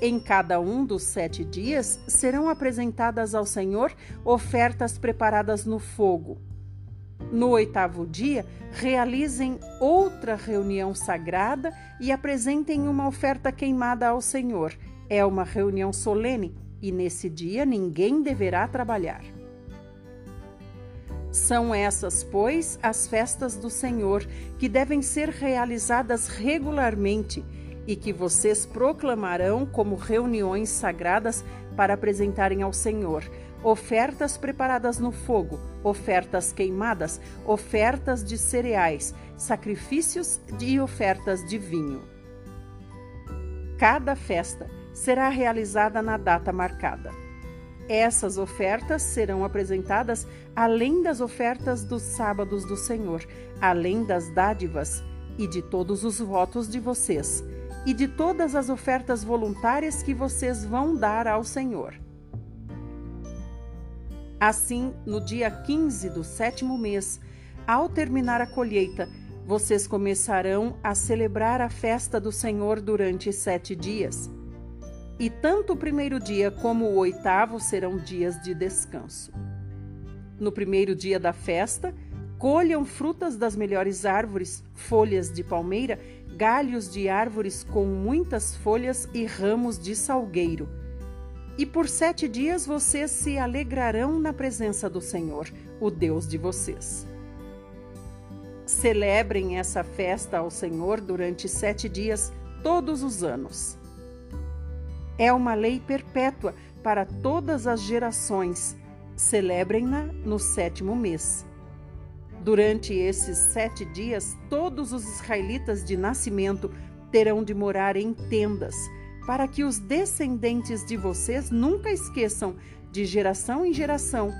Em 0.00 0.20
cada 0.20 0.60
um 0.60 0.86
dos 0.86 1.02
sete 1.02 1.44
dias 1.44 1.98
serão 2.06 2.48
apresentadas 2.48 3.34
ao 3.34 3.44
Senhor 3.44 3.92
ofertas 4.24 4.96
preparadas 4.96 5.66
no 5.66 5.80
fogo 5.80 6.40
no 7.32 7.48
oitavo 7.50 8.06
dia, 8.06 8.44
realizem 8.72 9.58
outra 9.80 10.34
reunião 10.34 10.94
sagrada 10.94 11.72
e 12.00 12.10
apresentem 12.10 12.88
uma 12.88 13.06
oferta 13.06 13.52
queimada 13.52 14.08
ao 14.08 14.20
Senhor. 14.20 14.72
É 15.08 15.24
uma 15.24 15.44
reunião 15.44 15.92
solene 15.92 16.54
e 16.80 16.90
nesse 16.90 17.28
dia 17.28 17.64
ninguém 17.64 18.22
deverá 18.22 18.66
trabalhar. 18.66 19.22
São 21.30 21.72
essas, 21.72 22.24
pois, 22.24 22.78
as 22.82 23.06
festas 23.06 23.56
do 23.56 23.70
Senhor, 23.70 24.26
que 24.58 24.68
devem 24.68 25.00
ser 25.00 25.28
realizadas 25.28 26.26
regularmente 26.26 27.44
e 27.86 27.94
que 27.94 28.12
vocês 28.12 28.66
proclamarão 28.66 29.64
como 29.64 29.94
reuniões 29.94 30.68
sagradas 30.68 31.44
para 31.76 31.94
apresentarem 31.94 32.62
ao 32.62 32.72
Senhor 32.72 33.24
ofertas 33.62 34.36
preparadas 34.36 34.98
no 34.98 35.12
fogo, 35.12 35.60
ofertas 35.84 36.52
queimadas, 36.52 37.20
ofertas 37.46 38.24
de 38.24 38.38
cereais, 38.38 39.14
sacrifícios 39.36 40.40
e 40.60 40.80
ofertas 40.80 41.46
de 41.48 41.58
vinho. 41.58 42.02
Cada 43.78 44.14
festa 44.14 44.68
será 44.92 45.28
realizada 45.28 46.02
na 46.02 46.16
data 46.16 46.52
marcada. 46.52 47.10
Essas 47.88 48.38
ofertas 48.38 49.02
serão 49.02 49.44
apresentadas 49.44 50.26
além 50.54 51.02
das 51.02 51.20
ofertas 51.20 51.82
dos 51.82 52.02
sábados 52.02 52.64
do 52.64 52.76
Senhor, 52.76 53.26
além 53.60 54.04
das 54.04 54.32
dádivas 54.34 55.02
e 55.38 55.46
de 55.46 55.62
todos 55.62 56.04
os 56.04 56.20
votos 56.20 56.68
de 56.68 56.78
vocês, 56.78 57.42
e 57.86 57.94
de 57.94 58.06
todas 58.06 58.54
as 58.54 58.68
ofertas 58.68 59.24
voluntárias 59.24 60.02
que 60.02 60.14
vocês 60.14 60.64
vão 60.64 60.94
dar 60.94 61.26
ao 61.26 61.42
Senhor. 61.42 61.94
Assim, 64.40 64.94
no 65.04 65.20
dia 65.20 65.50
15 65.50 66.08
do 66.08 66.24
sétimo 66.24 66.78
mês, 66.78 67.20
ao 67.66 67.90
terminar 67.90 68.40
a 68.40 68.46
colheita, 68.46 69.06
vocês 69.44 69.86
começarão 69.86 70.78
a 70.82 70.94
celebrar 70.94 71.60
a 71.60 71.68
festa 71.68 72.18
do 72.18 72.32
Senhor 72.32 72.80
durante 72.80 73.30
sete 73.34 73.76
dias. 73.76 74.30
E 75.18 75.28
tanto 75.28 75.74
o 75.74 75.76
primeiro 75.76 76.18
dia 76.18 76.50
como 76.50 76.86
o 76.86 76.96
oitavo 76.96 77.60
serão 77.60 77.98
dias 77.98 78.40
de 78.40 78.54
descanso. 78.54 79.30
No 80.38 80.50
primeiro 80.50 80.94
dia 80.94 81.20
da 81.20 81.34
festa, 81.34 81.94
colham 82.38 82.82
frutas 82.86 83.36
das 83.36 83.54
melhores 83.54 84.06
árvores, 84.06 84.64
folhas 84.72 85.30
de 85.30 85.44
palmeira, 85.44 86.00
galhos 86.34 86.90
de 86.90 87.10
árvores 87.10 87.62
com 87.62 87.84
muitas 87.84 88.56
folhas 88.56 89.06
e 89.12 89.26
ramos 89.26 89.78
de 89.78 89.94
salgueiro 89.94 90.79
e 91.58 91.66
por 91.66 91.88
sete 91.88 92.28
dias 92.28 92.64
vocês 92.64 93.10
se 93.10 93.38
alegrarão 93.38 94.18
na 94.18 94.32
presença 94.32 94.88
do 94.88 95.00
Senhor, 95.00 95.48
o 95.80 95.90
Deus 95.90 96.26
de 96.26 96.38
vocês. 96.38 97.06
Celebrem 98.64 99.58
essa 99.58 99.82
festa 99.82 100.38
ao 100.38 100.50
Senhor 100.50 101.00
durante 101.00 101.48
sete 101.48 101.88
dias, 101.88 102.32
todos 102.62 103.02
os 103.02 103.22
anos. 103.22 103.76
É 105.18 105.32
uma 105.32 105.54
lei 105.54 105.80
perpétua 105.80 106.54
para 106.82 107.04
todas 107.04 107.66
as 107.66 107.80
gerações. 107.80 108.76
Celebrem-na 109.16 110.04
no 110.24 110.38
sétimo 110.38 110.96
mês. 110.96 111.44
Durante 112.42 112.94
esses 112.94 113.36
sete 113.36 113.84
dias, 113.84 114.34
todos 114.48 114.92
os 114.94 115.04
israelitas 115.04 115.84
de 115.84 115.96
nascimento 115.96 116.70
terão 117.10 117.44
de 117.44 117.52
morar 117.52 117.96
em 117.96 118.14
tendas 118.14 118.74
para 119.30 119.46
que 119.46 119.62
os 119.62 119.78
descendentes 119.78 120.84
de 120.84 120.96
vocês 120.96 121.52
nunca 121.52 121.88
esqueçam, 121.88 122.56
de 122.90 123.04
geração 123.04 123.64
em 123.64 123.72
geração, 123.72 124.34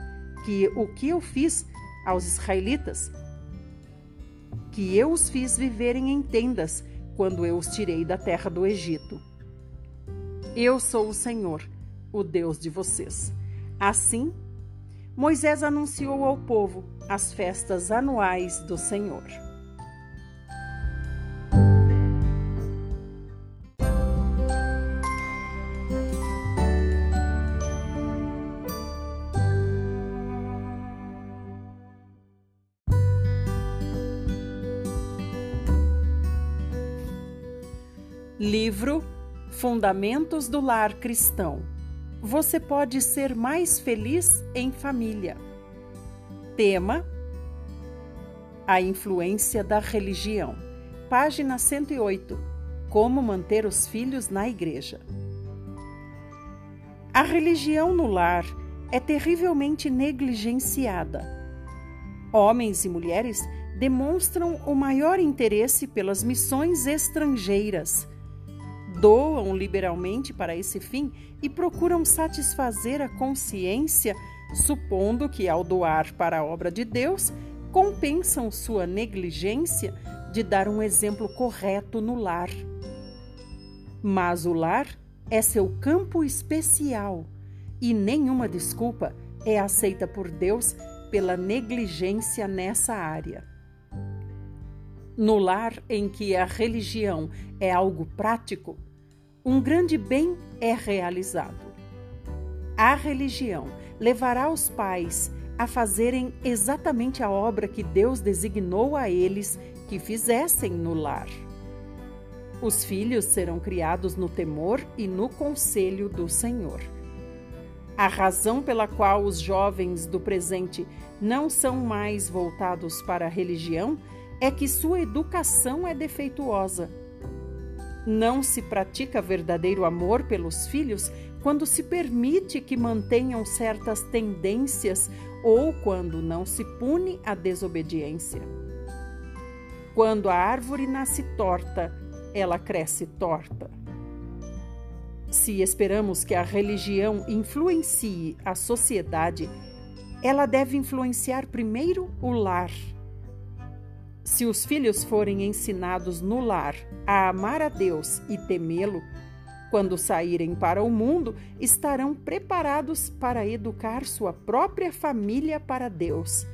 que 0.45 0.67
o 0.75 0.89
que 0.89 1.11
eu 1.11 1.21
fiz 1.21 1.65
aos 2.05 2.27
israelitas, 2.27 3.09
que 4.73 4.99
eu 4.99 5.13
os 5.13 5.31
fiz 5.31 5.57
viverem 5.57 6.11
em 6.11 6.21
tendas 6.21 6.83
quando 7.17 7.47
eu 7.47 7.57
os 7.57 7.69
tirei 7.69 8.05
da 8.05 8.19
terra 8.19 8.51
do 8.51 8.67
Egito. 8.67 9.21
Eu 10.57 10.81
sou 10.81 11.11
o 11.11 11.15
Senhor, 11.15 11.63
o 12.13 12.25
Deus 12.25 12.59
de 12.59 12.69
vocês. 12.69 13.33
Assim, 13.79 14.35
Moisés 15.17 15.63
anunciou 15.63 16.25
ao 16.25 16.37
povo 16.37 16.83
as 17.09 17.33
festas 17.33 17.93
anuais 17.93 18.59
do 18.65 18.77
Senhor. 18.77 19.50
Livro 38.81 39.05
Fundamentos 39.51 40.49
do 40.49 40.59
Lar 40.59 40.95
Cristão. 40.95 41.61
Você 42.23 42.59
pode 42.59 43.03
ser 43.03 43.37
mais 43.37 43.79
feliz 43.79 44.43
em 44.55 44.73
família. 44.73 45.37
Tema: 46.57 47.05
A 48.67 48.81
influência 48.81 49.63
da 49.63 49.81
religião. 49.81 50.57
Página 51.11 51.59
108. 51.59 52.39
Como 52.89 53.23
manter 53.23 53.67
os 53.67 53.87
filhos 53.87 54.31
na 54.31 54.49
igreja. 54.49 54.99
A 57.13 57.21
religião 57.21 57.95
no 57.95 58.07
lar 58.07 58.47
é 58.91 58.99
terrivelmente 58.99 59.91
negligenciada. 59.91 61.23
Homens 62.33 62.87
e 62.87 62.89
mulheres 62.89 63.43
demonstram 63.79 64.55
o 64.65 64.75
maior 64.75 65.19
interesse 65.19 65.87
pelas 65.87 66.25
missões 66.25 66.87
estrangeiras 66.87 68.09
doam 68.99 69.57
liberalmente 69.57 70.33
para 70.33 70.57
esse 70.57 70.81
fim 70.81 71.13
e 71.43 71.49
procuram 71.49 72.05
satisfazer 72.05 73.01
a 73.01 73.09
consciência, 73.09 74.15
supondo 74.55 75.29
que, 75.29 75.49
ao 75.49 75.63
doar 75.63 76.13
para 76.15 76.39
a 76.39 76.45
obra 76.45 76.71
de 76.71 76.85
Deus, 76.85 77.33
compensam 77.73 78.51
sua 78.51 78.87
negligência 78.87 79.95
de 80.33 80.43
dar 80.43 80.69
um 80.69 80.83
exemplo 80.83 81.29
correto 81.35 82.01
no 82.01 82.15
lar. 82.15 82.51
Mas 84.03 84.47
o 84.47 84.53
lar 84.53 84.87
é 85.31 85.41
seu 85.41 85.69
campo 85.81 86.25
especial 86.25 87.27
e 87.81 87.95
nenhuma 87.95 88.49
desculpa 88.49 89.15
é 89.45 89.59
aceita 89.59 90.07
por 90.07 90.31
Deus 90.31 90.77
pela 91.11 91.37
negligência 91.37 92.47
nessa 92.47 92.95
área. 92.95 93.50
No 95.21 95.37
lar 95.37 95.75
em 95.87 96.09
que 96.09 96.35
a 96.35 96.47
religião 96.47 97.29
é 97.61 97.71
algo 97.71 98.09
prático, 98.17 98.79
um 99.45 99.61
grande 99.61 99.99
bem 99.99 100.35
é 100.59 100.73
realizado. 100.73 101.61
A 102.75 102.95
religião 102.95 103.67
levará 103.99 104.51
os 104.51 104.71
pais 104.71 105.31
a 105.59 105.67
fazerem 105.67 106.33
exatamente 106.43 107.23
a 107.23 107.29
obra 107.29 107.69
que 107.69 107.83
Deus 107.83 108.21
designou 108.21 108.97
a 108.97 109.11
eles 109.11 109.61
que 109.91 109.99
fizessem 109.99 110.71
no 110.71 110.95
lar. 110.95 111.29
Os 112.63 112.83
filhos 112.83 113.27
serão 113.27 113.61
criados 113.61 114.17
no 114.17 114.27
temor 114.27 114.81
e 114.97 115.07
no 115.07 115.29
conselho 115.29 116.09
do 116.09 116.31
Senhor. 116.31 116.81
A 117.95 118.09
razão 118.09 118.63
pela 118.63 118.89
qual 118.89 119.23
os 119.23 119.39
jovens 119.39 120.07
do 120.07 120.19
presente 120.19 120.87
não 121.21 121.51
são 121.51 121.77
mais 121.77 122.27
voltados 122.27 123.03
para 123.03 123.27
a 123.27 123.29
religião 123.29 123.99
é 124.41 124.51
que 124.51 124.67
sua 124.67 125.01
educação 125.01 125.87
é 125.87 125.95
defeituosa 125.95 126.91
não 128.07 128.43
se 128.43 128.63
pratica 128.63 129.21
verdadeiro 129.21 129.85
amor 129.85 130.25
pelos 130.25 130.67
filhos 130.67 131.13
quando 131.43 131.67
se 131.67 131.83
permite 131.83 132.61
que 132.61 132.77
mantenham 132.77 133.45
certas 133.45 134.03
tendências 134.03 135.11
ou 135.43 135.73
quando 135.73 136.21
não 136.21 136.45
se 136.45 136.65
pune 136.79 137.21
a 137.25 137.35
desobediência. 137.35 138.43
Quando 139.95 140.29
a 140.29 140.35
árvore 140.35 140.87
nasce 140.87 141.23
torta, 141.37 141.95
ela 142.35 142.59
cresce 142.59 143.07
torta. 143.07 143.71
Se 145.31 145.63
esperamos 145.63 146.25
que 146.25 146.35
a 146.35 146.43
religião 146.43 147.25
influencie 147.29 148.37
a 148.45 148.55
sociedade, 148.55 149.49
ela 150.23 150.47
deve 150.47 150.77
influenciar 150.77 151.47
primeiro 151.47 152.11
o 152.21 152.31
lar. 152.31 152.71
Se 154.31 154.47
os 154.47 154.65
filhos 154.65 155.03
forem 155.03 155.43
ensinados 155.43 156.21
no 156.21 156.39
lar 156.39 156.77
a 157.05 157.29
amar 157.29 157.61
a 157.61 157.69
Deus 157.69 158.23
e 158.29 158.39
temê-lo, 158.39 159.03
quando 159.73 159.99
saírem 159.99 160.55
para 160.55 160.85
o 160.85 160.89
mundo, 160.89 161.35
estarão 161.59 162.15
preparados 162.15 163.11
para 163.11 163.45
educar 163.45 164.05
sua 164.05 164.33
própria 164.33 164.93
família 164.93 165.59
para 165.59 165.89
Deus. 165.89 166.47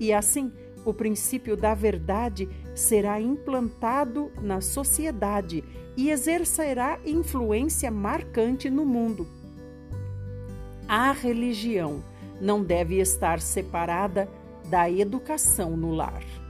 E 0.00 0.14
assim, 0.14 0.50
o 0.82 0.94
princípio 0.94 1.58
da 1.58 1.74
verdade 1.74 2.48
será 2.74 3.20
implantado 3.20 4.32
na 4.40 4.62
sociedade 4.62 5.62
e 5.98 6.08
exercerá 6.08 6.98
influência 7.04 7.90
marcante 7.90 8.70
no 8.70 8.86
mundo. 8.86 9.28
A 10.88 11.12
religião 11.12 12.02
não 12.40 12.64
deve 12.64 12.98
estar 12.98 13.40
separada 13.40 14.26
da 14.70 14.90
educação 14.90 15.76
no 15.76 15.92
lar. 15.92 16.43